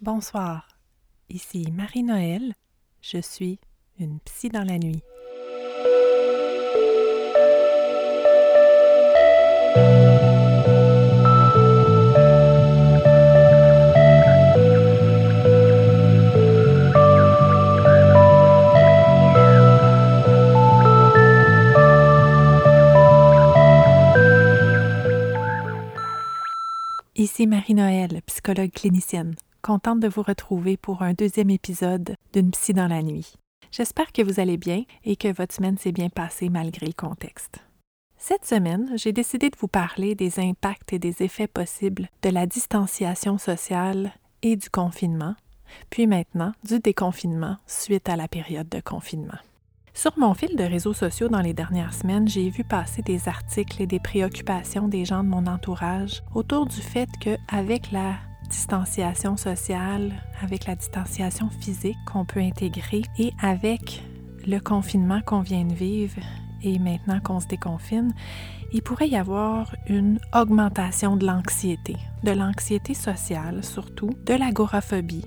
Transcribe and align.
Bonsoir, 0.00 0.68
ici 1.28 1.72
Marie-Noël, 1.72 2.54
je 3.02 3.18
suis 3.18 3.58
une 3.98 4.20
psy 4.20 4.48
dans 4.48 4.62
la 4.62 4.78
nuit. 4.78 5.02
Ici 27.16 27.48
Marie-Noël, 27.48 28.22
psychologue 28.26 28.70
clinicienne, 28.70 29.34
contente 29.68 30.00
de 30.00 30.08
vous 30.08 30.22
retrouver 30.22 30.78
pour 30.78 31.02
un 31.02 31.12
deuxième 31.12 31.50
épisode 31.50 32.14
d'une 32.32 32.52
psy 32.52 32.72
dans 32.72 32.86
la 32.86 33.02
nuit. 33.02 33.34
J'espère 33.70 34.12
que 34.12 34.22
vous 34.22 34.40
allez 34.40 34.56
bien 34.56 34.84
et 35.04 35.14
que 35.14 35.30
votre 35.30 35.54
semaine 35.54 35.76
s'est 35.76 35.92
bien 35.92 36.08
passée 36.08 36.48
malgré 36.48 36.86
le 36.86 36.94
contexte. 36.94 37.58
Cette 38.16 38.46
semaine, 38.46 38.90
j'ai 38.94 39.12
décidé 39.12 39.50
de 39.50 39.58
vous 39.58 39.68
parler 39.68 40.14
des 40.14 40.40
impacts 40.40 40.94
et 40.94 40.98
des 40.98 41.22
effets 41.22 41.48
possibles 41.48 42.08
de 42.22 42.30
la 42.30 42.46
distanciation 42.46 43.36
sociale 43.36 44.14
et 44.40 44.56
du 44.56 44.70
confinement, 44.70 45.34
puis 45.90 46.06
maintenant 46.06 46.52
du 46.64 46.78
déconfinement 46.80 47.58
suite 47.66 48.08
à 48.08 48.16
la 48.16 48.26
période 48.26 48.70
de 48.70 48.80
confinement. 48.80 49.36
Sur 49.92 50.18
mon 50.18 50.32
fil 50.32 50.56
de 50.56 50.64
réseaux 50.64 50.94
sociaux 50.94 51.28
dans 51.28 51.42
les 51.42 51.52
dernières 51.52 51.92
semaines, 51.92 52.26
j'ai 52.26 52.48
vu 52.48 52.64
passer 52.64 53.02
des 53.02 53.28
articles 53.28 53.82
et 53.82 53.86
des 53.86 54.00
préoccupations 54.00 54.88
des 54.88 55.04
gens 55.04 55.24
de 55.24 55.28
mon 55.28 55.46
entourage 55.46 56.22
autour 56.34 56.64
du 56.64 56.80
fait 56.80 57.10
que 57.20 57.36
avec 57.48 57.92
la 57.92 58.14
distanciation 58.48 59.36
sociale, 59.36 60.12
avec 60.42 60.66
la 60.66 60.74
distanciation 60.74 61.48
physique 61.60 61.98
qu'on 62.06 62.24
peut 62.24 62.40
intégrer 62.40 63.02
et 63.18 63.32
avec 63.40 64.02
le 64.46 64.58
confinement 64.58 65.20
qu'on 65.24 65.40
vient 65.40 65.64
de 65.64 65.74
vivre 65.74 66.20
et 66.62 66.78
maintenant 66.78 67.20
qu'on 67.20 67.40
se 67.40 67.46
déconfine, 67.46 68.12
il 68.72 68.82
pourrait 68.82 69.08
y 69.08 69.16
avoir 69.16 69.74
une 69.88 70.18
augmentation 70.34 71.16
de 71.16 71.26
l'anxiété, 71.26 71.96
de 72.24 72.32
l'anxiété 72.32 72.94
sociale 72.94 73.64
surtout, 73.64 74.10
de 74.26 74.34
l'agoraphobie, 74.34 75.24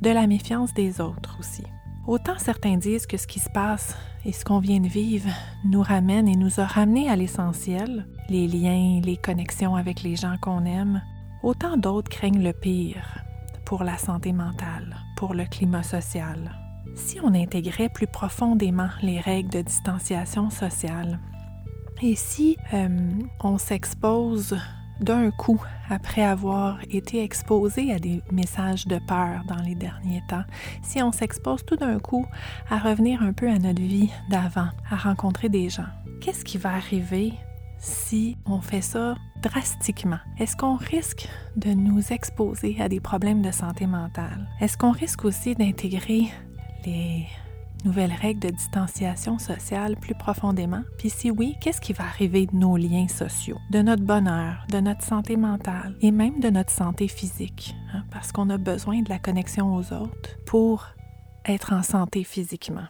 de 0.00 0.10
la 0.10 0.26
méfiance 0.26 0.74
des 0.74 1.00
autres 1.00 1.36
aussi. 1.38 1.64
Autant 2.06 2.38
certains 2.38 2.76
disent 2.76 3.06
que 3.06 3.16
ce 3.16 3.26
qui 3.26 3.38
se 3.38 3.50
passe 3.50 3.96
et 4.24 4.32
ce 4.32 4.44
qu'on 4.44 4.58
vient 4.58 4.80
de 4.80 4.88
vivre 4.88 5.30
nous 5.64 5.82
ramène 5.82 6.28
et 6.28 6.36
nous 6.36 6.60
a 6.60 6.64
ramené 6.64 7.08
à 7.08 7.16
l'essentiel, 7.16 8.06
les 8.28 8.48
liens, 8.48 9.00
les 9.04 9.16
connexions 9.16 9.76
avec 9.76 10.02
les 10.02 10.16
gens 10.16 10.36
qu'on 10.40 10.64
aime, 10.64 11.00
autant 11.42 11.76
d'autres 11.76 12.10
craignent 12.10 12.42
le 12.42 12.52
pire 12.52 13.18
pour 13.64 13.84
la 13.84 13.98
santé 13.98 14.32
mentale, 14.32 14.96
pour 15.16 15.34
le 15.34 15.44
climat 15.44 15.82
social. 15.82 16.58
Si 16.94 17.18
on 17.22 17.34
intégrait 17.34 17.88
plus 17.88 18.06
profondément 18.06 18.88
les 19.02 19.20
règles 19.20 19.50
de 19.50 19.62
distanciation 19.62 20.50
sociale, 20.50 21.18
et 22.02 22.16
si 22.16 22.56
euh, 22.74 22.88
on 23.40 23.58
s'expose 23.58 24.58
d'un 25.00 25.30
coup 25.30 25.60
après 25.88 26.22
avoir 26.22 26.78
été 26.90 27.22
exposé 27.22 27.92
à 27.92 27.98
des 27.98 28.22
messages 28.30 28.86
de 28.86 28.98
peur 29.06 29.42
dans 29.48 29.62
les 29.62 29.74
derniers 29.74 30.22
temps, 30.28 30.44
si 30.82 31.02
on 31.02 31.12
s'expose 31.12 31.64
tout 31.64 31.76
d'un 31.76 31.98
coup 31.98 32.26
à 32.70 32.78
revenir 32.78 33.22
un 33.22 33.32
peu 33.32 33.48
à 33.48 33.58
notre 33.58 33.80
vie 33.80 34.10
d'avant, 34.30 34.68
à 34.90 34.96
rencontrer 34.96 35.48
des 35.48 35.70
gens, 35.70 35.86
qu'est-ce 36.20 36.44
qui 36.44 36.58
va 36.58 36.74
arriver 36.74 37.32
si 37.78 38.36
on 38.46 38.60
fait 38.60 38.82
ça 38.82 39.16
drastiquement? 39.42 40.18
Est-ce 40.38 40.56
qu'on 40.56 40.76
risque 40.76 41.28
de 41.56 41.70
nous 41.70 42.12
exposer 42.12 42.76
à 42.80 42.88
des 42.88 43.00
problèmes 43.00 43.42
de 43.42 43.50
santé 43.50 43.86
mentale? 43.86 44.48
Est-ce 44.60 44.78
qu'on 44.78 44.92
risque 44.92 45.24
aussi 45.24 45.54
d'intégrer 45.54 46.28
les 46.86 47.26
nouvelles 47.84 48.12
règles 48.12 48.40
de 48.40 48.50
distanciation 48.50 49.38
sociale 49.38 49.96
plus 49.96 50.14
profondément? 50.14 50.82
Puis 50.98 51.10
si 51.10 51.30
oui, 51.30 51.56
qu'est-ce 51.60 51.80
qui 51.80 51.92
va 51.92 52.04
arriver 52.04 52.46
de 52.46 52.56
nos 52.56 52.76
liens 52.76 53.08
sociaux, 53.08 53.58
de 53.70 53.82
notre 53.82 54.04
bonheur, 54.04 54.66
de 54.70 54.78
notre 54.78 55.02
santé 55.02 55.36
mentale 55.36 55.96
et 56.00 56.10
même 56.10 56.40
de 56.40 56.48
notre 56.48 56.70
santé 56.70 57.08
physique? 57.08 57.74
Hein? 57.92 58.04
Parce 58.10 58.32
qu'on 58.32 58.48
a 58.50 58.58
besoin 58.58 59.02
de 59.02 59.08
la 59.08 59.18
connexion 59.18 59.74
aux 59.74 59.92
autres 59.92 60.38
pour 60.46 60.86
être 61.44 61.72
en 61.72 61.82
santé 61.82 62.24
physiquement. 62.24 62.86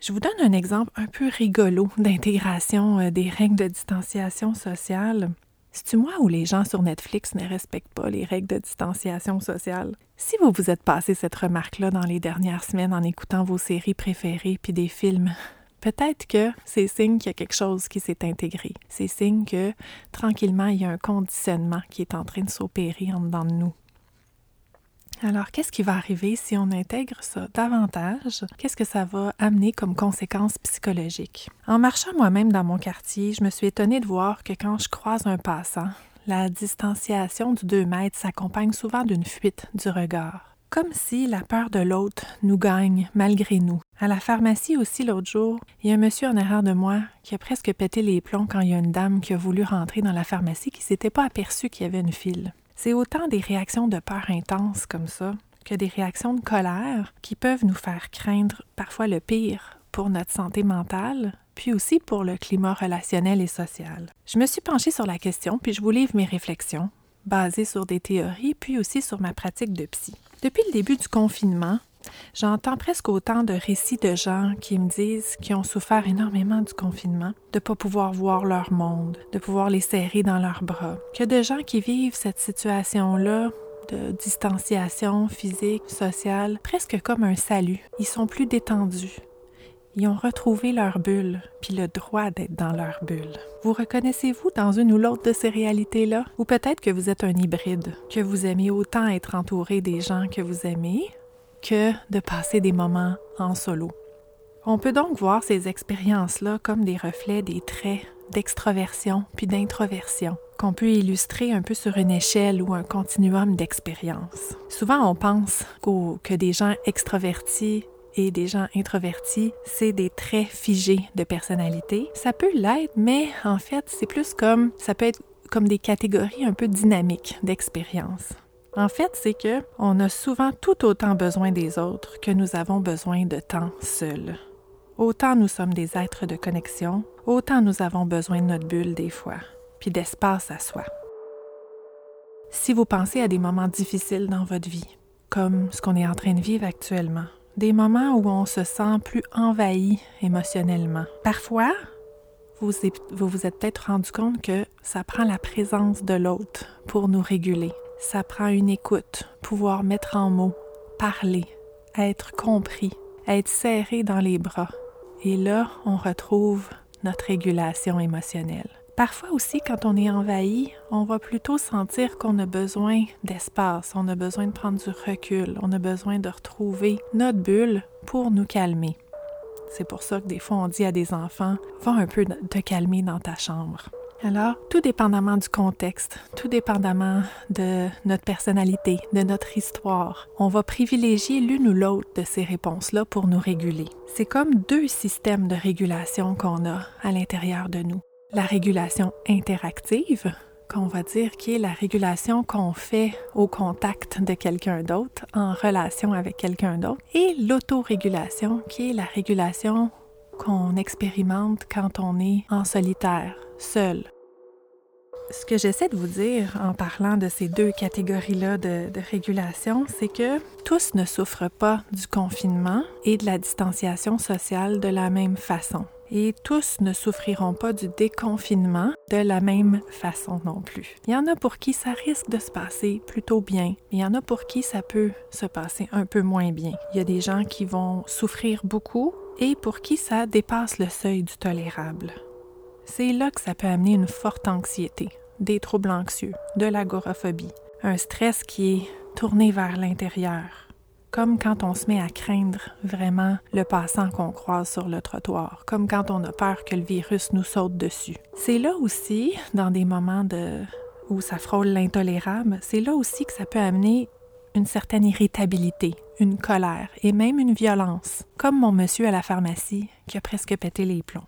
Je 0.00 0.12
vous 0.12 0.20
donne 0.20 0.40
un 0.40 0.52
exemple 0.52 0.92
un 0.96 1.06
peu 1.06 1.28
rigolo 1.28 1.88
d'intégration 1.96 2.98
euh, 2.98 3.10
des 3.10 3.30
règles 3.30 3.56
de 3.56 3.68
distanciation 3.68 4.54
sociale. 4.54 5.30
C'est-tu 5.76 5.98
moi 5.98 6.12
ou 6.20 6.28
les 6.28 6.46
gens 6.46 6.64
sur 6.64 6.80
Netflix 6.80 7.34
ne 7.34 7.46
respectent 7.46 7.92
pas 7.92 8.08
les 8.08 8.24
règles 8.24 8.46
de 8.46 8.56
distanciation 8.56 9.40
sociale? 9.40 9.94
Si 10.16 10.34
vous 10.40 10.50
vous 10.50 10.70
êtes 10.70 10.82
passé 10.82 11.12
cette 11.12 11.34
remarque-là 11.34 11.90
dans 11.90 12.00
les 12.00 12.18
dernières 12.18 12.64
semaines 12.64 12.94
en 12.94 13.02
écoutant 13.02 13.44
vos 13.44 13.58
séries 13.58 13.92
préférées 13.92 14.58
puis 14.62 14.72
des 14.72 14.88
films, 14.88 15.34
peut-être 15.82 16.26
que 16.26 16.48
c'est 16.64 16.86
signe 16.86 17.18
qu'il 17.18 17.28
y 17.28 17.28
a 17.28 17.34
quelque 17.34 17.54
chose 17.54 17.88
qui 17.88 18.00
s'est 18.00 18.24
intégré. 18.24 18.72
C'est 18.88 19.06
signe 19.06 19.44
que 19.44 19.74
tranquillement, 20.12 20.68
il 20.68 20.80
y 20.80 20.86
a 20.86 20.90
un 20.90 20.96
conditionnement 20.96 21.82
qui 21.90 22.00
est 22.00 22.14
en 22.14 22.24
train 22.24 22.44
de 22.44 22.50
s'opérer 22.50 23.12
en 23.12 23.20
dedans 23.20 23.44
de 23.44 23.52
nous. 23.52 23.74
Alors, 25.22 25.50
qu'est-ce 25.50 25.72
qui 25.72 25.82
va 25.82 25.94
arriver 25.94 26.36
si 26.36 26.58
on 26.58 26.70
intègre 26.70 27.16
ça 27.22 27.48
davantage? 27.54 28.44
Qu'est-ce 28.58 28.76
que 28.76 28.84
ça 28.84 29.06
va 29.06 29.32
amener 29.38 29.72
comme 29.72 29.94
conséquence 29.94 30.58
psychologique? 30.58 31.48
En 31.66 31.78
marchant 31.78 32.10
moi-même 32.16 32.52
dans 32.52 32.64
mon 32.64 32.76
quartier, 32.76 33.32
je 33.32 33.42
me 33.42 33.48
suis 33.48 33.66
étonnée 33.66 34.00
de 34.00 34.06
voir 34.06 34.42
que 34.42 34.52
quand 34.52 34.78
je 34.78 34.90
croise 34.90 35.26
un 35.26 35.38
passant, 35.38 35.88
la 36.26 36.50
distanciation 36.50 37.54
du 37.54 37.64
2 37.64 37.86
mètres 37.86 38.18
s'accompagne 38.18 38.72
souvent 38.72 39.04
d'une 39.04 39.24
fuite 39.24 39.66
du 39.74 39.88
regard. 39.88 40.54
Comme 40.68 40.92
si 40.92 41.26
la 41.26 41.40
peur 41.40 41.70
de 41.70 41.78
l'autre 41.78 42.26
nous 42.42 42.58
gagne 42.58 43.08
malgré 43.14 43.60
nous. 43.60 43.80
À 43.98 44.08
la 44.08 44.20
pharmacie 44.20 44.76
aussi 44.76 45.04
l'autre 45.04 45.30
jour, 45.30 45.60
il 45.82 45.88
y 45.88 45.92
a 45.92 45.94
un 45.94 45.98
monsieur 45.98 46.28
en 46.28 46.36
arrière 46.36 46.62
de 46.62 46.72
moi 46.72 47.00
qui 47.22 47.34
a 47.34 47.38
presque 47.38 47.72
pété 47.72 48.02
les 48.02 48.20
plombs 48.20 48.46
quand 48.46 48.60
il 48.60 48.68
y 48.68 48.74
a 48.74 48.78
une 48.78 48.92
dame 48.92 49.20
qui 49.20 49.32
a 49.32 49.38
voulu 49.38 49.62
rentrer 49.62 50.02
dans 50.02 50.12
la 50.12 50.24
pharmacie 50.24 50.70
qui 50.70 50.82
s'était 50.82 51.08
pas 51.08 51.24
aperçue 51.24 51.70
qu'il 51.70 51.84
y 51.84 51.88
avait 51.88 52.00
une 52.00 52.12
file. 52.12 52.52
C'est 52.76 52.92
autant 52.92 53.26
des 53.26 53.40
réactions 53.40 53.88
de 53.88 53.98
peur 53.98 54.26
intenses 54.28 54.86
comme 54.86 55.08
ça 55.08 55.32
que 55.64 55.74
des 55.74 55.88
réactions 55.88 56.34
de 56.34 56.40
colère 56.40 57.12
qui 57.22 57.34
peuvent 57.34 57.64
nous 57.64 57.74
faire 57.74 58.10
craindre 58.10 58.62
parfois 58.76 59.08
le 59.08 59.18
pire 59.18 59.80
pour 59.90 60.10
notre 60.10 60.30
santé 60.30 60.62
mentale, 60.62 61.32
puis 61.54 61.72
aussi 61.72 61.98
pour 61.98 62.22
le 62.22 62.36
climat 62.36 62.74
relationnel 62.74 63.40
et 63.40 63.46
social. 63.46 64.10
Je 64.26 64.38
me 64.38 64.46
suis 64.46 64.60
penchée 64.60 64.90
sur 64.90 65.06
la 65.06 65.18
question, 65.18 65.58
puis 65.58 65.72
je 65.72 65.80
vous 65.80 65.90
livre 65.90 66.14
mes 66.14 66.26
réflexions, 66.26 66.90
basées 67.24 67.64
sur 67.64 67.86
des 67.86 67.98
théories, 67.98 68.54
puis 68.54 68.78
aussi 68.78 69.02
sur 69.02 69.20
ma 69.20 69.32
pratique 69.32 69.72
de 69.72 69.86
psy. 69.86 70.14
Depuis 70.42 70.62
le 70.68 70.72
début 70.72 70.96
du 70.96 71.08
confinement, 71.08 71.80
J'entends 72.34 72.76
presque 72.76 73.08
autant 73.08 73.42
de 73.42 73.54
récits 73.54 73.96
de 73.96 74.14
gens 74.14 74.52
qui 74.60 74.78
me 74.78 74.88
disent 74.88 75.36
qu'ils 75.40 75.56
ont 75.56 75.62
souffert 75.62 76.06
énormément 76.06 76.60
du 76.60 76.74
confinement, 76.74 77.32
de 77.52 77.56
ne 77.56 77.60
pas 77.60 77.74
pouvoir 77.74 78.12
voir 78.12 78.44
leur 78.44 78.72
monde, 78.72 79.18
de 79.32 79.38
pouvoir 79.38 79.70
les 79.70 79.80
serrer 79.80 80.22
dans 80.22 80.38
leurs 80.38 80.62
bras, 80.62 80.98
que 81.16 81.24
de 81.24 81.42
gens 81.42 81.62
qui 81.64 81.80
vivent 81.80 82.14
cette 82.14 82.38
situation-là 82.38 83.50
de 83.88 84.12
distanciation 84.12 85.28
physique, 85.28 85.84
sociale, 85.86 86.58
presque 86.62 87.00
comme 87.02 87.22
un 87.22 87.36
salut. 87.36 87.80
Ils 87.98 88.06
sont 88.06 88.26
plus 88.26 88.46
détendus. 88.46 89.18
Ils 89.98 90.08
ont 90.08 90.14
retrouvé 90.14 90.72
leur 90.72 90.98
bulle, 90.98 91.40
puis 91.62 91.74
le 91.74 91.88
droit 91.88 92.30
d'être 92.30 92.54
dans 92.54 92.72
leur 92.72 92.98
bulle. 93.02 93.32
Vous 93.62 93.72
reconnaissez-vous 93.72 94.50
dans 94.54 94.72
une 94.72 94.92
ou 94.92 94.98
l'autre 94.98 95.22
de 95.22 95.32
ces 95.32 95.48
réalités-là? 95.48 96.26
Ou 96.36 96.44
peut-être 96.44 96.82
que 96.82 96.90
vous 96.90 97.08
êtes 97.08 97.24
un 97.24 97.30
hybride, 97.30 97.94
que 98.10 98.20
vous 98.20 98.44
aimez 98.44 98.70
autant 98.70 99.06
être 99.06 99.34
entouré 99.34 99.80
des 99.80 100.02
gens 100.02 100.26
que 100.28 100.42
vous 100.42 100.66
aimez, 100.66 101.08
que 101.66 101.92
de 102.10 102.20
passer 102.20 102.60
des 102.60 102.72
moments 102.72 103.16
en 103.38 103.54
solo. 103.54 103.90
On 104.64 104.78
peut 104.78 104.92
donc 104.92 105.18
voir 105.18 105.42
ces 105.42 105.68
expériences-là 105.68 106.58
comme 106.62 106.84
des 106.84 106.96
reflets 106.96 107.42
des 107.42 107.60
traits 107.60 108.00
d'extroversion 108.30 109.24
puis 109.36 109.46
d'introversion 109.46 110.36
qu'on 110.58 110.72
peut 110.72 110.90
illustrer 110.90 111.52
un 111.52 111.62
peu 111.62 111.74
sur 111.74 111.96
une 111.98 112.10
échelle 112.10 112.62
ou 112.62 112.74
un 112.74 112.82
continuum 112.82 113.56
d'expériences. 113.56 114.56
Souvent, 114.68 115.10
on 115.10 115.14
pense 115.14 115.64
que 115.82 116.34
des 116.34 116.52
gens 116.52 116.74
extrovertis 116.86 117.84
et 118.14 118.30
des 118.30 118.46
gens 118.46 118.66
introvertis, 118.74 119.52
c'est 119.64 119.92
des 119.92 120.08
traits 120.08 120.46
figés 120.46 121.00
de 121.14 121.24
personnalité. 121.24 122.08
Ça 122.14 122.32
peut 122.32 122.52
l'être, 122.54 122.94
mais 122.96 123.28
en 123.44 123.58
fait, 123.58 123.84
c'est 123.88 124.06
plus 124.06 124.32
comme 124.32 124.70
ça 124.78 124.94
peut 124.94 125.04
être 125.04 125.20
comme 125.50 125.68
des 125.68 125.78
catégories 125.78 126.44
un 126.44 126.54
peu 126.54 126.68
dynamiques 126.68 127.38
d'expérience. 127.42 128.32
En 128.76 128.90
fait, 128.90 129.12
c'est 129.14 129.32
que 129.32 129.62
on 129.78 130.00
a 130.00 130.10
souvent 130.10 130.50
tout 130.52 130.84
autant 130.84 131.14
besoin 131.14 131.50
des 131.50 131.78
autres 131.78 132.20
que 132.20 132.30
nous 132.30 132.56
avons 132.56 132.78
besoin 132.78 133.24
de 133.24 133.40
temps 133.40 133.70
seuls. 133.80 134.36
Autant 134.98 135.34
nous 135.34 135.48
sommes 135.48 135.72
des 135.72 135.96
êtres 135.96 136.26
de 136.26 136.36
connexion, 136.36 137.02
autant 137.24 137.62
nous 137.62 137.80
avons 137.80 138.04
besoin 138.04 138.42
de 138.42 138.46
notre 138.46 138.66
bulle 138.66 138.94
des 138.94 139.08
fois, 139.08 139.38
puis 139.80 139.90
d'espace 139.90 140.50
à 140.50 140.58
soi. 140.58 140.84
Si 142.50 142.74
vous 142.74 142.84
pensez 142.84 143.22
à 143.22 143.28
des 143.28 143.38
moments 143.38 143.68
difficiles 143.68 144.28
dans 144.28 144.44
votre 144.44 144.68
vie, 144.68 144.96
comme 145.30 145.72
ce 145.72 145.80
qu'on 145.80 145.96
est 145.96 146.06
en 146.06 146.14
train 146.14 146.34
de 146.34 146.40
vivre 146.40 146.66
actuellement, 146.66 147.26
des 147.56 147.72
moments 147.72 148.14
où 148.14 148.28
on 148.28 148.44
se 148.44 148.62
sent 148.62 148.98
plus 149.02 149.22
envahi 149.32 149.98
émotionnellement, 150.20 151.06
parfois, 151.24 151.72
vous 152.60 152.72
vous, 153.10 153.28
vous 153.28 153.46
êtes 153.46 153.58
peut-être 153.58 153.86
rendu 153.86 154.12
compte 154.12 154.42
que 154.42 154.66
ça 154.82 155.02
prend 155.02 155.24
la 155.24 155.38
présence 155.38 156.04
de 156.04 156.14
l'autre 156.14 156.66
pour 156.86 157.08
nous 157.08 157.22
réguler 157.22 157.72
ça 157.98 158.22
prend 158.22 158.48
une 158.48 158.68
écoute, 158.68 159.24
pouvoir 159.42 159.82
mettre 159.82 160.16
en 160.16 160.30
mots, 160.30 160.54
parler, 160.98 161.46
être 161.96 162.32
compris, 162.32 162.92
être 163.26 163.48
serré 163.48 164.02
dans 164.02 164.20
les 164.20 164.38
bras. 164.38 164.70
Et 165.24 165.36
là, 165.36 165.70
on 165.84 165.96
retrouve 165.96 166.68
notre 167.04 167.26
régulation 167.26 167.98
émotionnelle. 167.98 168.70
Parfois 168.96 169.30
aussi, 169.30 169.60
quand 169.60 169.84
on 169.84 169.96
est 169.96 170.08
envahi, 170.10 170.72
on 170.90 171.04
va 171.04 171.18
plutôt 171.18 171.58
sentir 171.58 172.16
qu'on 172.16 172.38
a 172.38 172.46
besoin 172.46 173.02
d'espace, 173.24 173.92
on 173.94 174.08
a 174.08 174.14
besoin 174.14 174.46
de 174.46 174.52
prendre 174.52 174.78
du 174.78 174.90
recul, 174.90 175.58
on 175.60 175.72
a 175.72 175.78
besoin 175.78 176.18
de 176.18 176.30
retrouver 176.30 176.98
notre 177.12 177.38
bulle 177.38 177.82
pour 178.06 178.30
nous 178.30 178.46
calmer. 178.46 178.96
C'est 179.70 179.86
pour 179.86 180.02
ça 180.02 180.20
que 180.20 180.26
des 180.26 180.38
fois 180.38 180.56
on 180.56 180.68
dit 180.68 180.84
à 180.84 180.92
des 180.92 181.12
enfants, 181.12 181.56
va 181.82 181.92
un 181.92 182.06
peu 182.06 182.24
te 182.24 182.58
calmer 182.60 183.02
dans 183.02 183.18
ta 183.18 183.34
chambre. 183.34 183.90
Alors, 184.22 184.54
tout 184.70 184.80
dépendamment 184.80 185.36
du 185.36 185.48
contexte, 185.48 186.18
tout 186.36 186.48
dépendamment 186.48 187.22
de 187.50 187.86
notre 188.06 188.24
personnalité, 188.24 188.98
de 189.12 189.22
notre 189.22 189.58
histoire, 189.58 190.28
on 190.38 190.48
va 190.48 190.62
privilégier 190.62 191.40
l'une 191.40 191.68
ou 191.68 191.72
l'autre 191.72 192.08
de 192.16 192.24
ces 192.24 192.42
réponses-là 192.42 193.04
pour 193.04 193.26
nous 193.26 193.38
réguler. 193.38 193.84
C'est 194.06 194.24
comme 194.24 194.54
deux 194.68 194.88
systèmes 194.88 195.48
de 195.48 195.54
régulation 195.54 196.34
qu'on 196.34 196.64
a 196.64 196.86
à 197.02 197.12
l'intérieur 197.12 197.68
de 197.68 197.80
nous. 197.80 198.00
La 198.32 198.42
régulation 198.42 199.12
interactive, 199.28 200.32
qu'on 200.72 200.86
va 200.86 201.02
dire 201.02 201.32
qui 201.32 201.54
est 201.54 201.58
la 201.58 201.72
régulation 201.72 202.42
qu'on 202.42 202.72
fait 202.72 203.12
au 203.34 203.46
contact 203.46 204.22
de 204.22 204.34
quelqu'un 204.34 204.82
d'autre, 204.82 205.26
en 205.34 205.52
relation 205.52 206.14
avec 206.14 206.38
quelqu'un 206.38 206.78
d'autre, 206.78 207.02
et 207.12 207.34
l'autorégulation, 207.38 208.62
qui 208.68 208.90
est 208.90 208.94
la 208.94 209.04
régulation 209.04 209.90
qu'on 210.38 210.76
expérimente 210.76 211.66
quand 211.72 211.98
on 211.98 212.18
est 212.18 212.44
en 212.50 212.64
solitaire, 212.64 213.36
seul. 213.58 214.04
Ce 215.30 215.44
que 215.44 215.58
j'essaie 215.58 215.88
de 215.88 215.96
vous 215.96 216.06
dire 216.06 216.56
en 216.62 216.72
parlant 216.72 217.16
de 217.16 217.28
ces 217.28 217.48
deux 217.48 217.72
catégories-là 217.72 218.58
de, 218.58 218.88
de, 218.90 219.00
régulation, 219.10 219.84
c'est 219.98 220.08
que 220.08 220.38
tous 220.64 220.94
ne 220.94 221.04
souffrent 221.04 221.50
pas 221.50 221.82
du 221.90 222.06
confinement 222.06 222.84
et 223.04 223.16
de 223.16 223.26
la 223.26 223.38
distanciation 223.38 224.18
sociale 224.18 224.78
de 224.78 224.88
la 224.88 225.10
même 225.10 225.36
façon. 225.36 225.84
Et 226.10 226.32
tous 226.44 226.76
ne 226.80 226.92
souffriront 226.92 227.54
pas 227.54 227.72
du 227.72 227.88
déconfinement 227.96 228.92
de 229.10 229.16
la 229.16 229.40
même 229.40 229.80
façon 229.90 230.40
non 230.44 230.60
plus. 230.60 230.94
Il 231.06 231.12
y 231.12 231.16
en 231.16 231.26
a 231.26 231.34
pour 231.34 231.58
qui 231.58 231.72
ça 231.72 231.92
risque 232.04 232.28
de 232.28 232.38
se 232.38 232.52
passer 232.52 233.02
plutôt 233.06 233.40
bien, 233.40 233.74
il 233.90 233.98
y 233.98 234.04
en 234.04 234.14
a 234.14 234.22
pour 234.22 234.46
qui 234.46 234.62
ça 234.62 234.82
peut 234.82 235.10
se 235.30 235.46
passer 235.46 235.88
un 235.90 236.06
peu 236.06 236.22
moins 236.22 236.52
bien. 236.52 236.72
Il 236.94 236.98
y 236.98 237.00
a 237.00 237.04
des 237.04 237.20
gens 237.20 237.44
qui 237.44 237.64
vont 237.64 238.04
souffrir 238.06 238.60
beaucoup 238.62 239.14
et 239.38 239.56
pour 239.56 239.80
qui 239.80 239.96
ça 239.96 240.26
dépasse 240.26 240.78
le 240.78 240.88
seuil 240.88 241.24
du 241.24 241.36
tolérable. 241.36 242.12
C'est 242.86 243.12
là 243.12 243.30
que 243.30 243.40
ça 243.40 243.54
peut 243.54 243.66
amener 243.66 243.92
une 243.92 244.06
forte 244.06 244.48
anxiété, 244.48 245.10
des 245.40 245.60
troubles 245.60 245.90
anxieux, 245.90 246.32
de 246.56 246.66
l'agoraphobie, 246.66 247.52
un 247.82 247.96
stress 247.96 248.42
qui 248.42 248.74
est 248.74 249.16
tourné 249.16 249.50
vers 249.50 249.76
l'intérieur, 249.76 250.68
comme 251.10 251.38
quand 251.38 251.62
on 251.62 251.74
se 251.74 251.86
met 251.88 252.00
à 252.00 252.08
craindre 252.08 252.70
vraiment 252.84 253.36
le 253.52 253.64
passant 253.64 254.08
qu'on 254.10 254.30
croise 254.30 254.70
sur 254.70 254.88
le 254.88 255.02
trottoir, 255.02 255.64
comme 255.66 255.88
quand 255.88 256.10
on 256.10 256.24
a 256.24 256.32
peur 256.32 256.64
que 256.64 256.76
le 256.76 256.82
virus 256.82 257.32
nous 257.32 257.44
saute 257.44 257.76
dessus. 257.76 258.16
C'est 258.34 258.58
là 258.58 258.74
aussi, 258.80 259.34
dans 259.52 259.70
des 259.70 259.84
moments 259.84 260.24
de 260.24 260.60
où 261.10 261.20
ça 261.20 261.38
frôle 261.38 261.68
l'intolérable, 261.68 262.58
c'est 262.62 262.80
là 262.80 262.94
aussi 262.94 263.24
que 263.24 263.32
ça 263.32 263.46
peut 263.46 263.60
amener 263.60 264.08
une 264.54 264.66
certaine 264.66 265.04
irritabilité, 265.04 265.94
une 266.18 266.38
colère 266.38 266.88
et 267.02 267.12
même 267.12 267.38
une 267.38 267.52
violence, 267.52 268.24
comme 268.38 268.58
mon 268.58 268.72
monsieur 268.72 269.06
à 269.06 269.10
la 269.10 269.22
pharmacie 269.22 269.88
qui 270.08 270.16
a 270.16 270.20
presque 270.20 270.56
pété 270.56 270.84
les 270.84 271.02
plombs. 271.02 271.26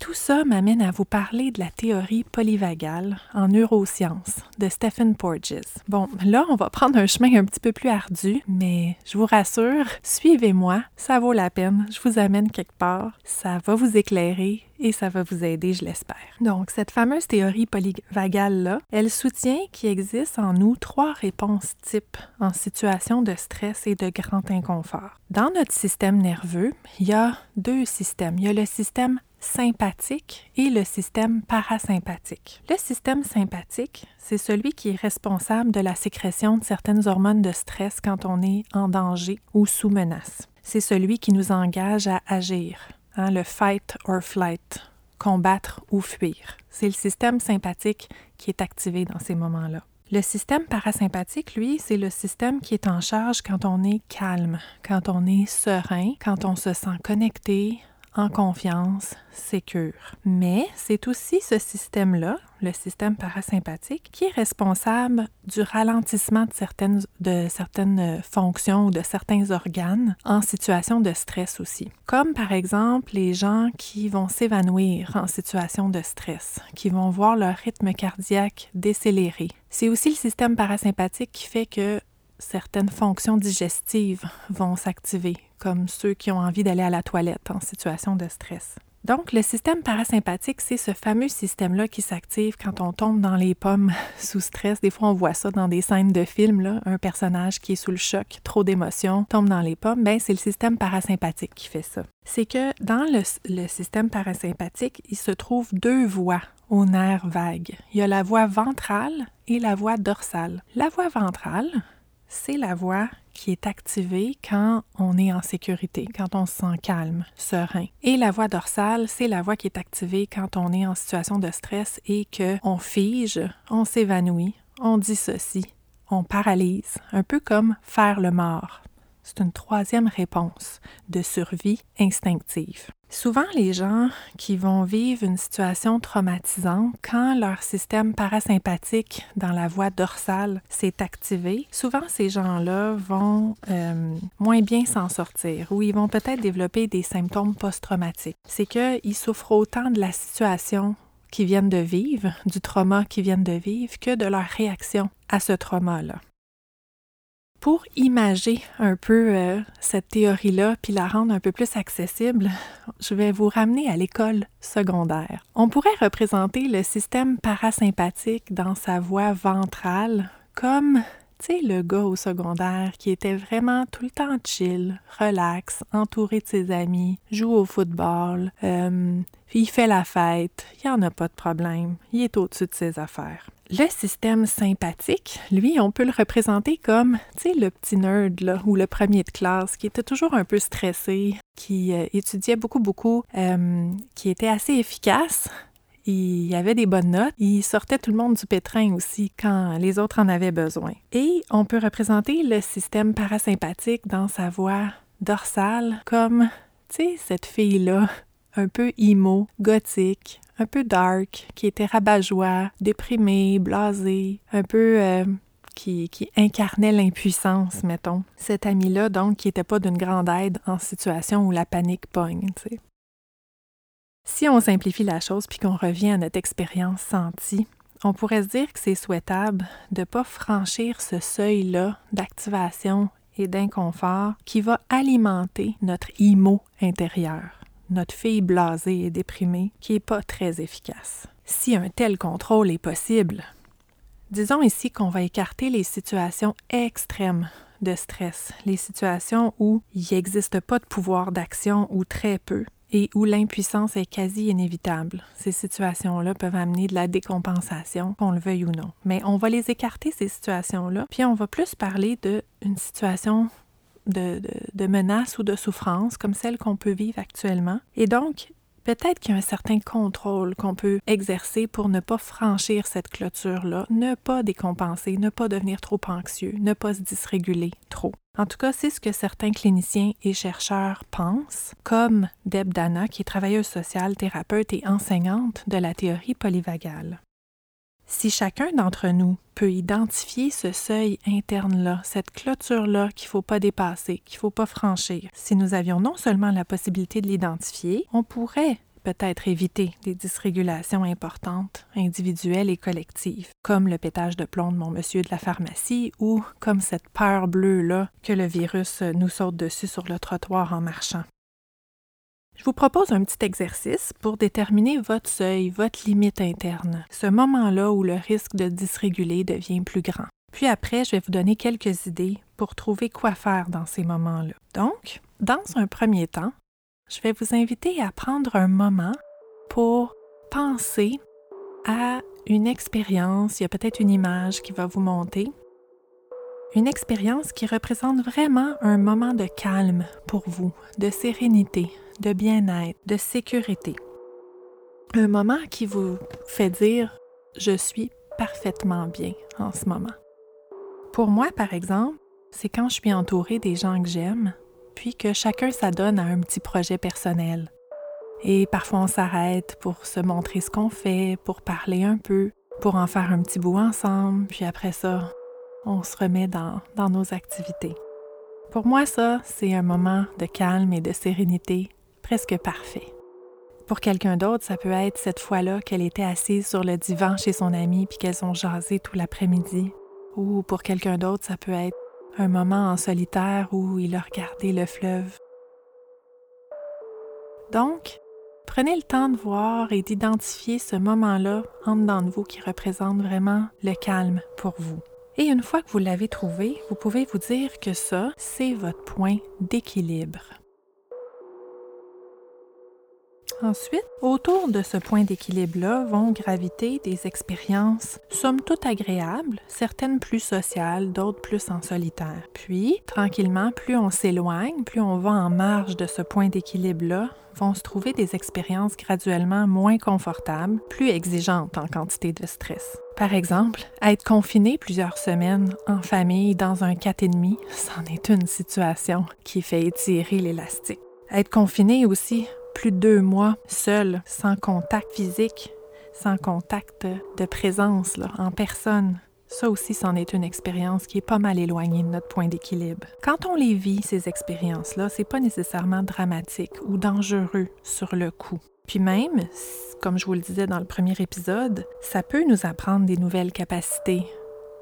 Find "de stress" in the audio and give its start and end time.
23.22-23.86, 37.42-37.98, 71.00-71.60, 75.88-76.60, 88.16-88.76, 121.38-122.00, 247.82-248.52, 422.34-422.98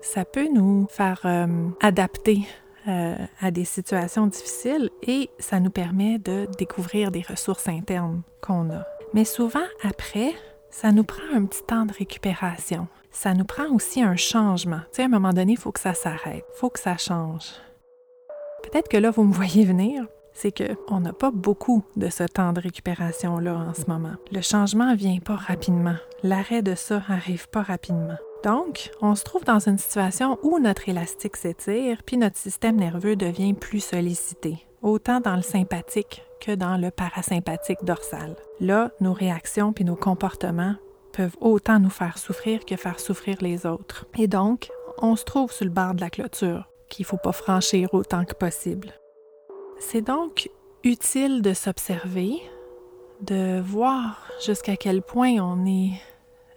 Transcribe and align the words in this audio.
Ça 0.03 0.25
peut 0.25 0.49
nous 0.53 0.89
faire 0.91 1.21
euh, 1.27 1.47
adapter 1.81 2.41
euh, 2.89 3.17
à 3.41 3.51
des 3.51 3.65
situations 3.65 4.27
difficiles 4.27 4.91
et 5.03 5.31
ça 5.39 5.61
nous 5.61 5.71
permet 5.71 6.19
de 6.19 6.47
découvrir 6.59 7.11
des 7.11 7.23
ressources 7.23 7.69
internes 7.69 8.23
qu'on 8.43 8.71
a. 8.71 8.85
Mais 9.15 9.25
souvent, 9.25 9.65
après, 9.83 10.33
ça 10.71 10.93
nous 10.93 11.05
prend 11.05 11.23
un 11.35 11.45
petit 11.45 11.63
temps 11.63 11.87
de 11.87 11.93
récupération. 11.93 12.89
Ça 13.11 13.33
nous 13.33 13.45
prend 13.45 13.69
aussi 13.71 14.03
un 14.03 14.17
changement. 14.17 14.81
Tu 14.91 14.97
sais, 14.97 15.03
à 15.03 15.05
un 15.07 15.09
moment 15.09 15.33
donné, 15.33 15.53
il 15.53 15.59
faut 15.59 15.73
que 15.73 15.81
ça 15.81 15.95
s'arrête, 15.95 16.45
il 16.57 16.59
faut 16.59 16.69
que 16.69 16.81
ça 16.81 16.97
change. 16.97 17.53
Peut-être 18.65 18.89
que 18.89 18.97
là, 18.97 19.11
vous 19.11 19.25
me 19.25 19.33
voyez 19.33 19.65
venir, 19.65 20.05
c'est 20.33 20.53
qu'on 20.53 21.01
n'a 21.01 21.13
pas 21.13 21.31
beaucoup 21.31 21.85
de 21.97 22.09
ce 22.09 22.25
temps 22.25 22.53
de 22.53 22.61
récupération-là 22.61 23.55
en 23.55 23.73
ce 23.73 23.89
moment. 23.89 24.15
Le 24.33 24.41
changement 24.41 24.95
vient 24.95 25.21
pas 25.21 25.37
rapidement. 25.37 25.97
L'arrêt 26.23 26.63
de 26.63 26.75
ça 26.75 27.01
n'arrive 27.09 27.49
pas 27.49 27.63
rapidement. 27.63 28.19
Donc, 28.45 28.91
on 29.01 29.15
se 29.15 29.25
trouve 29.25 29.43
dans 29.45 29.59
une 29.59 29.79
situation 29.79 30.39
où 30.43 30.59
notre 30.59 30.91
élastique 30.91 31.37
s'étire, 31.37 32.03
puis 32.05 32.19
notre 32.19 32.37
système 32.37 32.77
nerveux 32.77 33.17
devient 33.17 33.55
plus 33.55 33.81
sollicité, 33.81 34.59
autant 34.83 35.21
dans 35.21 35.35
le 35.35 35.43
sympathique 35.43 36.23
que 36.43 36.55
dans 36.55 36.77
le 36.77 36.91
parasympathique 36.91 37.83
dorsal. 37.85 38.37
Là, 38.61 38.91
nos 39.01 39.15
réactions 39.15 39.73
puis 39.73 39.87
nos 39.87 39.97
comportements 39.97 40.75
peuvent 41.15 41.39
autant 41.41 41.81
nous 41.81 41.89
faire 41.89 42.19
souffrir 42.19 42.67
que 42.67 42.77
faire 42.77 43.01
souffrir 43.01 43.39
les 43.41 43.65
autres. 43.65 44.07
Et 44.19 44.27
donc, 44.27 44.69
on 44.99 45.17
se 45.17 45.25
trouve 45.25 45.51
sur 45.51 45.65
le 45.65 45.71
bord 45.71 45.95
de 45.95 46.03
la 46.03 46.11
clôture 46.11 46.69
qu'il 46.91 47.05
ne 47.05 47.09
faut 47.09 47.17
pas 47.17 47.33
franchir 47.33 47.95
autant 47.95 48.27
que 48.27 48.35
possible. 48.35 48.93
C'est 49.79 50.03
donc 50.03 50.51
utile 50.83 51.41
de 51.41 51.55
s'observer, 51.55 52.43
de 53.23 53.59
voir 53.61 54.29
jusqu'à 54.45 54.77
quel 54.77 55.01
point 55.01 55.39
on 55.41 55.65
est 55.65 55.95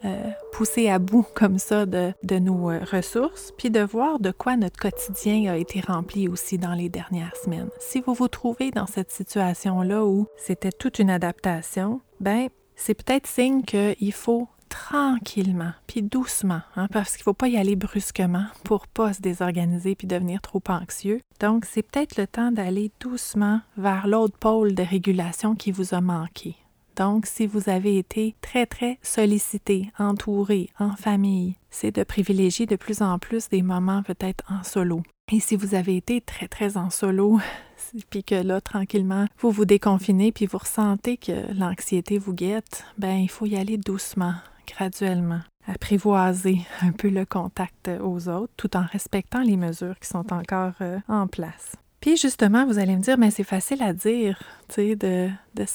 euh, 0.06 0.30
poussé 0.54 0.90
à 0.90 1.00
bout 1.00 1.26
comme 1.36 1.58
ça 1.58 1.86
de, 1.86 2.14
de 2.24 2.40
nos 2.40 2.70
euh, 2.70 2.80
ressources, 2.92 3.54
puis 3.58 3.70
de 3.70 3.82
voir 3.82 4.20
de 4.20 4.32
quoi 4.32 4.58
notre 4.58 4.80
quotidien 4.80 5.52
a 5.52 5.58
été 5.58 5.82
rempli 5.82 6.28
aussi 6.28 6.58
dans 6.58 6.74
les 6.74 6.90
dernières 6.90 7.36
semaines. 7.36 7.70
Si 7.80 8.02
vous 8.02 8.14
vous 8.14 8.28
trouvez 8.28 8.72
dans 8.72 8.88
cette 8.88 9.12
situation-là 9.12 10.06
où 10.06 10.28
c'était 10.38 10.72
toute 10.72 11.00
une 11.00 11.10
adaptation, 11.10 12.02
ben 12.20 12.50
c'est 12.76 12.94
peut-être 12.94 13.28
signe 13.28 13.64
qu'il 13.64 14.14
faut 14.14 14.48
tranquillement, 14.70 15.72
puis 15.88 16.02
doucement, 16.02 16.62
hein, 16.76 16.88
parce 16.92 17.12
qu'il 17.12 17.22
ne 17.22 17.26
faut 17.26 17.34
pas 17.34 17.48
y 17.48 17.58
aller 17.58 17.76
brusquement 17.76 18.46
pour 18.64 18.88
pas 18.88 19.14
se 19.14 19.22
désorganiser 19.22 19.96
puis 19.96 20.08
devenir 20.08 20.42
trop 20.42 20.62
anxieux. 20.70 21.22
Donc, 21.40 21.66
c'est 21.66 21.84
peut-être 21.84 22.18
le 22.18 22.28
temps 22.28 22.52
d'aller 22.52 22.92
doucement 23.00 23.62
vers 23.78 24.08
l'autre 24.08 24.38
pôle 24.38 24.76
de 24.76 24.84
régulation 24.84 25.56
qui 25.56 25.72
vous 25.72 25.94
a 25.94 26.02
manqué. 26.02 26.56
Donc, 26.98 27.28
si 27.28 27.46
vous 27.46 27.70
avez 27.70 27.98
été 27.98 28.36
très, 28.42 28.66
très 28.66 28.98
sollicité, 29.04 29.92
entouré, 30.00 30.70
en 30.80 30.96
famille, 30.96 31.56
c'est 31.70 31.96
de 31.96 32.04
privilégier 32.04 32.66
de 32.66 32.76
plus 32.76 33.02
en 33.02 33.20
plus 33.20 33.50
des 33.50 33.62
moments 33.62 34.02
peut-être 34.02 34.44
en 34.50 34.64
solo. 34.64 35.04
Et 35.32 35.40
si 35.40 35.56
vous 35.56 35.76
avez 35.76 35.96
été 35.96 36.22
très, 36.22 36.48
très 36.48 36.76
en 36.76 36.90
solo, 36.90 37.40
puis 38.10 38.24
que 38.24 38.36
là, 38.36 38.62
tranquillement, 38.62 39.28
vous 39.40 39.52
vous 39.52 39.66
déconfinez, 39.66 40.32
puis 40.32 40.48
vous 40.48 40.58
ressentez 40.58 41.18
que 41.18 41.54
l'anxiété 41.54 42.18
vous 42.18 42.34
guette, 42.34 42.84
ben 42.98 43.18
il 43.18 43.30
faut 43.30 43.46
y 43.46 43.56
aller 43.56 43.78
doucement, 43.78 44.34
graduellement 44.66 45.42
apprivoiser 45.68 46.62
un 46.82 46.92
peu 46.94 47.10
le 47.10 47.26
contact 47.26 47.90
aux 48.02 48.30
autres 48.30 48.54
tout 48.56 48.76
en 48.78 48.86
respectant 48.86 49.42
les 49.42 49.58
mesures 49.58 50.00
qui 50.00 50.08
sont 50.08 50.32
encore 50.34 50.74
euh, 50.82 51.00
en 51.08 51.28
place. 51.28 51.76
Puis 52.00 52.16
justement, 52.16 52.66
vous 52.66 52.78
allez 52.78 52.96
me 52.96 53.02
dire, 53.02 53.18
mais 53.18 53.32
c'est 53.32 53.44
facile 53.44 53.82
à 53.82 53.92
dire, 53.92 54.40
tu 54.68 54.76
sais, 54.76 54.96
de, 54.96 55.30
de, 55.56 55.66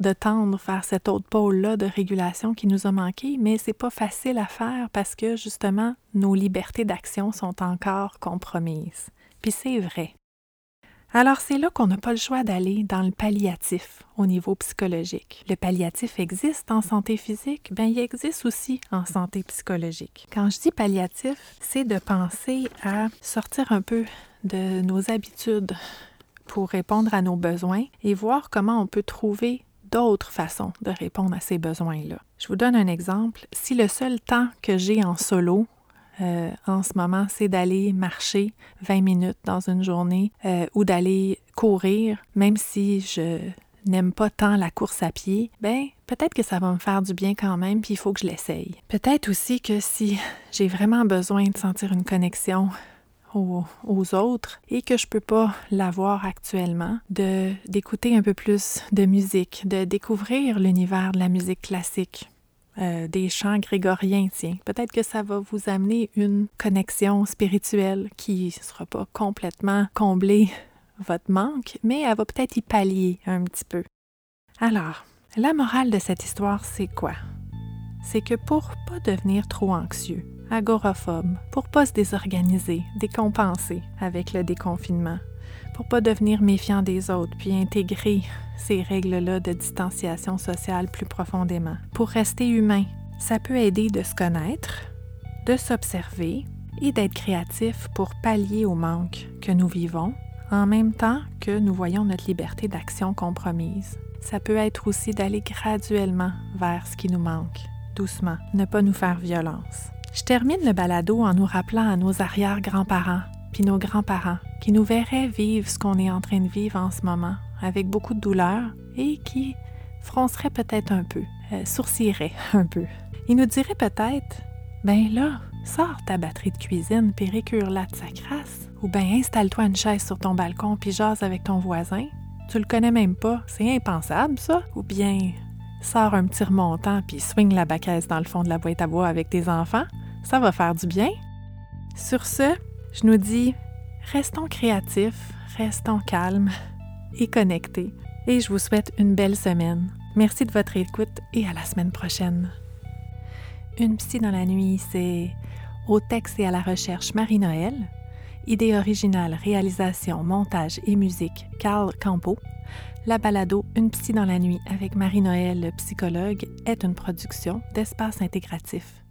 de, 0.00 0.12
tendre 0.14 0.58
vers 0.66 0.84
cet 0.84 1.08
autre 1.08 1.28
pôle-là 1.28 1.76
de 1.76 1.86
régulation 1.86 2.54
qui 2.54 2.66
nous 2.66 2.86
a 2.86 2.92
manqué, 2.92 3.36
mais 3.38 3.58
c'est 3.58 3.74
pas 3.74 3.90
facile 3.90 4.38
à 4.38 4.46
faire 4.46 4.88
parce 4.90 5.14
que 5.14 5.36
justement, 5.36 5.94
nos 6.14 6.34
libertés 6.34 6.84
d'action 6.84 7.30
sont 7.30 7.62
encore 7.62 8.18
compromises. 8.18 9.08
Puis 9.42 9.52
c'est 9.52 9.78
vrai. 9.80 10.14
Alors 11.12 11.40
c'est 11.40 11.58
là 11.58 11.70
qu'on 11.70 11.86
n'a 11.86 11.96
pas 11.96 12.10
le 12.10 12.18
choix 12.18 12.42
d'aller 12.42 12.82
dans 12.82 13.02
le 13.02 13.12
palliatif 13.12 14.02
au 14.16 14.26
niveau 14.26 14.54
psychologique. 14.56 15.44
Le 15.48 15.54
palliatif 15.56 16.18
existe 16.18 16.70
en 16.70 16.82
santé 16.82 17.16
physique, 17.16 17.72
bien 17.72 17.86
il 17.86 17.98
existe 17.98 18.44
aussi 18.44 18.80
en 18.90 19.04
santé 19.06 19.42
psychologique. 19.44 20.26
Quand 20.32 20.50
je 20.50 20.60
dis 20.60 20.70
palliatif, 20.70 21.38
c'est 21.60 21.84
de 21.84 21.98
penser 21.98 22.68
à 22.82 23.06
sortir 23.22 23.72
un 23.72 23.82
peu 23.82 24.04
de 24.46 24.80
nos 24.80 25.10
habitudes 25.10 25.72
pour 26.46 26.68
répondre 26.68 27.12
à 27.12 27.22
nos 27.22 27.36
besoins 27.36 27.84
et 28.02 28.14
voir 28.14 28.50
comment 28.50 28.80
on 28.80 28.86
peut 28.86 29.02
trouver 29.02 29.64
d'autres 29.90 30.30
façons 30.30 30.72
de 30.82 30.90
répondre 30.90 31.34
à 31.34 31.40
ces 31.40 31.58
besoins-là. 31.58 32.18
Je 32.38 32.48
vous 32.48 32.56
donne 32.56 32.76
un 32.76 32.86
exemple. 32.86 33.46
Si 33.52 33.74
le 33.74 33.88
seul 33.88 34.20
temps 34.20 34.48
que 34.62 34.78
j'ai 34.78 35.04
en 35.04 35.16
solo 35.16 35.66
euh, 36.20 36.50
en 36.66 36.82
ce 36.82 36.92
moment, 36.96 37.26
c'est 37.28 37.48
d'aller 37.48 37.92
marcher 37.92 38.52
20 38.82 39.02
minutes 39.02 39.38
dans 39.44 39.60
une 39.60 39.82
journée 39.82 40.32
euh, 40.44 40.66
ou 40.74 40.84
d'aller 40.84 41.38
courir, 41.54 42.18
même 42.34 42.56
si 42.56 43.00
je 43.00 43.38
n'aime 43.86 44.12
pas 44.12 44.30
tant 44.30 44.56
la 44.56 44.70
course 44.70 45.02
à 45.02 45.12
pied, 45.12 45.50
ben 45.60 45.86
peut-être 46.06 46.34
que 46.34 46.42
ça 46.42 46.58
va 46.58 46.72
me 46.72 46.78
faire 46.78 47.02
du 47.02 47.14
bien 47.14 47.34
quand 47.34 47.56
même, 47.56 47.80
puis 47.80 47.94
il 47.94 47.96
faut 47.96 48.12
que 48.12 48.20
je 48.20 48.26
l'essaye. 48.26 48.74
Peut-être 48.88 49.28
aussi 49.28 49.60
que 49.60 49.78
si 49.80 50.18
j'ai 50.52 50.68
vraiment 50.68 51.04
besoin 51.04 51.44
de 51.44 51.56
sentir 51.56 51.92
une 51.92 52.04
connexion 52.04 52.70
aux, 53.36 54.14
autres 54.14 54.60
et 54.68 54.82
que 54.82 54.96
je 54.96 55.06
peux 55.06 55.20
pas 55.20 55.54
l'avoir 55.70 56.24
actuellement, 56.24 56.98
de 57.10 57.52
d'écouter 57.68 58.16
un 58.16 58.22
peu 58.22 58.34
plus 58.34 58.82
de 58.92 59.06
musique, 59.06 59.62
de 59.66 59.84
découvrir 59.84 60.58
l'univers 60.58 61.12
de 61.12 61.18
la 61.18 61.28
musique 61.28 61.62
classique. 61.62 62.28
Euh, 62.78 63.08
des 63.08 63.30
chants 63.30 63.58
grégoriens, 63.58 64.28
tiens. 64.30 64.58
Peut-être 64.66 64.92
que 64.92 65.02
ça 65.02 65.22
va 65.22 65.38
vous 65.38 65.70
amener 65.70 66.10
une 66.14 66.46
connexion 66.58 67.24
spirituelle 67.24 68.10
qui 68.18 68.54
ne 68.58 68.62
sera 68.62 68.84
pas 68.84 69.06
complètement 69.14 69.86
comblée 69.94 70.50
votre 70.98 71.30
manque, 71.30 71.78
mais 71.82 72.02
elle 72.02 72.16
va 72.16 72.26
peut-être 72.26 72.56
y 72.56 72.62
pallier 72.62 73.18
un 73.26 73.44
petit 73.44 73.64
peu. 73.64 73.82
Alors, 74.60 75.04
la 75.36 75.52
morale 75.54 75.90
de 75.90 75.98
cette 75.98 76.24
histoire, 76.24 76.64
c'est 76.64 76.86
quoi? 76.86 77.14
C'est 78.02 78.20
que 78.20 78.34
pour 78.34 78.72
pas 78.86 79.00
devenir 79.00 79.48
trop 79.48 79.74
anxieux, 79.74 80.24
agoraphobe, 80.50 81.36
pour 81.50 81.68
pas 81.68 81.86
se 81.86 81.92
désorganiser, 81.92 82.82
décompenser 82.98 83.82
avec 84.00 84.32
le 84.32 84.44
déconfinement, 84.44 85.18
pour 85.74 85.86
pas 85.88 86.00
devenir 86.00 86.42
méfiant 86.42 86.82
des 86.82 87.10
autres, 87.10 87.36
puis 87.38 87.54
intégrer 87.54 88.22
ces 88.56 88.82
règles-là 88.82 89.40
de 89.40 89.52
distanciation 89.52 90.38
sociale 90.38 90.88
plus 90.88 91.06
profondément. 91.06 91.76
Pour 91.94 92.08
rester 92.08 92.48
humain, 92.48 92.84
ça 93.18 93.38
peut 93.38 93.56
aider 93.56 93.88
de 93.88 94.02
se 94.02 94.14
connaître, 94.14 94.82
de 95.46 95.56
s'observer 95.56 96.44
et 96.80 96.92
d'être 96.92 97.14
créatif 97.14 97.88
pour 97.94 98.10
pallier 98.22 98.64
au 98.64 98.74
manque 98.74 99.28
que 99.40 99.52
nous 99.52 99.68
vivons, 99.68 100.14
en 100.50 100.66
même 100.66 100.92
temps 100.92 101.20
que 101.40 101.58
nous 101.58 101.74
voyons 101.74 102.04
notre 102.04 102.26
liberté 102.26 102.68
d'action 102.68 103.14
compromise. 103.14 103.98
Ça 104.20 104.40
peut 104.40 104.56
être 104.56 104.86
aussi 104.86 105.12
d'aller 105.12 105.40
graduellement 105.40 106.32
vers 106.56 106.86
ce 106.86 106.96
qui 106.96 107.08
nous 107.08 107.18
manque, 107.18 107.60
doucement, 107.94 108.36
ne 108.54 108.64
pas 108.64 108.82
nous 108.82 108.92
faire 108.92 109.18
violence. 109.18 109.90
Je 110.16 110.22
termine 110.22 110.64
le 110.64 110.72
balado 110.72 111.22
en 111.22 111.34
nous 111.34 111.44
rappelant 111.44 111.86
à 111.86 111.94
nos 111.94 112.22
arrière-grands-parents, 112.22 113.20
puis 113.52 113.64
nos 113.64 113.76
grands-parents, 113.76 114.38
qui 114.62 114.72
nous 114.72 114.82
verraient 114.82 115.28
vivre 115.28 115.68
ce 115.68 115.78
qu'on 115.78 115.98
est 115.98 116.10
en 116.10 116.22
train 116.22 116.40
de 116.40 116.48
vivre 116.48 116.80
en 116.80 116.90
ce 116.90 117.02
moment, 117.04 117.34
avec 117.60 117.86
beaucoup 117.86 118.14
de 118.14 118.20
douleur, 118.20 118.62
et 118.96 119.18
qui 119.18 119.54
fronceraient 120.00 120.48
peut-être 120.48 120.90
un 120.90 121.04
peu, 121.04 121.22
euh, 121.52 121.66
sourcilleraient 121.66 122.32
un 122.54 122.64
peu. 122.64 122.86
Ils 123.28 123.36
nous 123.36 123.44
diraient 123.44 123.74
peut-être, 123.74 124.40
ben 124.84 125.12
là, 125.12 125.40
sors 125.66 126.02
ta 126.06 126.16
batterie 126.16 126.50
de 126.50 126.56
cuisine, 126.56 127.12
puis 127.14 127.28
récure-la 127.28 127.84
de 127.84 127.94
sa 127.94 128.06
crasse, 128.06 128.70
ou 128.80 128.88
ben 128.88 129.04
installe-toi 129.18 129.66
une 129.66 129.76
chaise 129.76 130.02
sur 130.02 130.18
ton 130.18 130.34
balcon, 130.34 130.78
puis 130.78 130.92
jase 130.92 131.22
avec 131.22 131.44
ton 131.44 131.58
voisin. 131.58 132.06
Tu 132.48 132.58
le 132.58 132.64
connais 132.64 132.90
même 132.90 133.16
pas, 133.16 133.42
c'est 133.46 133.76
impensable 133.76 134.38
ça. 134.38 134.62
Ou 134.76 134.82
bien, 134.82 135.18
sors 135.82 136.14
un 136.14 136.24
petit 136.24 136.44
remontant, 136.44 137.02
puis 137.06 137.20
swing 137.20 137.52
la 137.52 137.66
baquette 137.66 138.08
dans 138.08 138.18
le 138.18 138.24
fond 138.24 138.44
de 138.44 138.48
la 138.48 138.56
boîte 138.56 138.80
à 138.80 138.86
bois 138.86 139.08
avec 139.08 139.28
tes 139.28 139.50
enfants 139.50 139.84
ça 140.26 140.40
va 140.40 140.50
faire 140.50 140.74
du 140.74 140.86
bien. 140.86 141.10
Sur 141.94 142.26
ce, 142.26 142.56
je 142.92 143.06
nous 143.06 143.16
dis, 143.16 143.54
restons 144.12 144.46
créatifs, 144.48 145.32
restons 145.56 146.00
calmes 146.00 146.50
et 147.18 147.28
connectés. 147.28 147.94
Et 148.26 148.40
je 148.40 148.48
vous 148.48 148.58
souhaite 148.58 148.92
une 148.98 149.14
belle 149.14 149.36
semaine. 149.36 149.88
Merci 150.16 150.44
de 150.44 150.50
votre 150.50 150.76
écoute 150.76 151.20
et 151.32 151.46
à 151.46 151.52
la 151.52 151.62
semaine 151.62 151.92
prochaine. 151.92 152.50
Une 153.78 153.96
psy 153.98 154.18
dans 154.18 154.32
la 154.32 154.46
nuit, 154.46 154.78
c'est 154.90 155.30
au 155.86 156.00
texte 156.00 156.40
et 156.40 156.46
à 156.46 156.50
la 156.50 156.60
recherche 156.60 157.14
Marie-Noël. 157.14 157.74
Idée 158.48 158.76
originale, 158.76 159.38
réalisation, 159.44 160.24
montage 160.24 160.80
et 160.86 160.96
musique, 160.96 161.46
Carl 161.60 161.92
Campo. 162.02 162.36
La 163.06 163.18
balado 163.18 163.64
Une 163.76 163.90
psy 163.90 164.12
dans 164.12 164.24
la 164.24 164.40
nuit 164.40 164.58
avec 164.68 164.96
Marie-Noël, 164.96 165.70
psychologue, 165.76 166.46
est 166.64 166.82
une 166.82 166.94
production 166.94 167.62
d'Espace 167.74 168.22
Intégratif. 168.22 169.05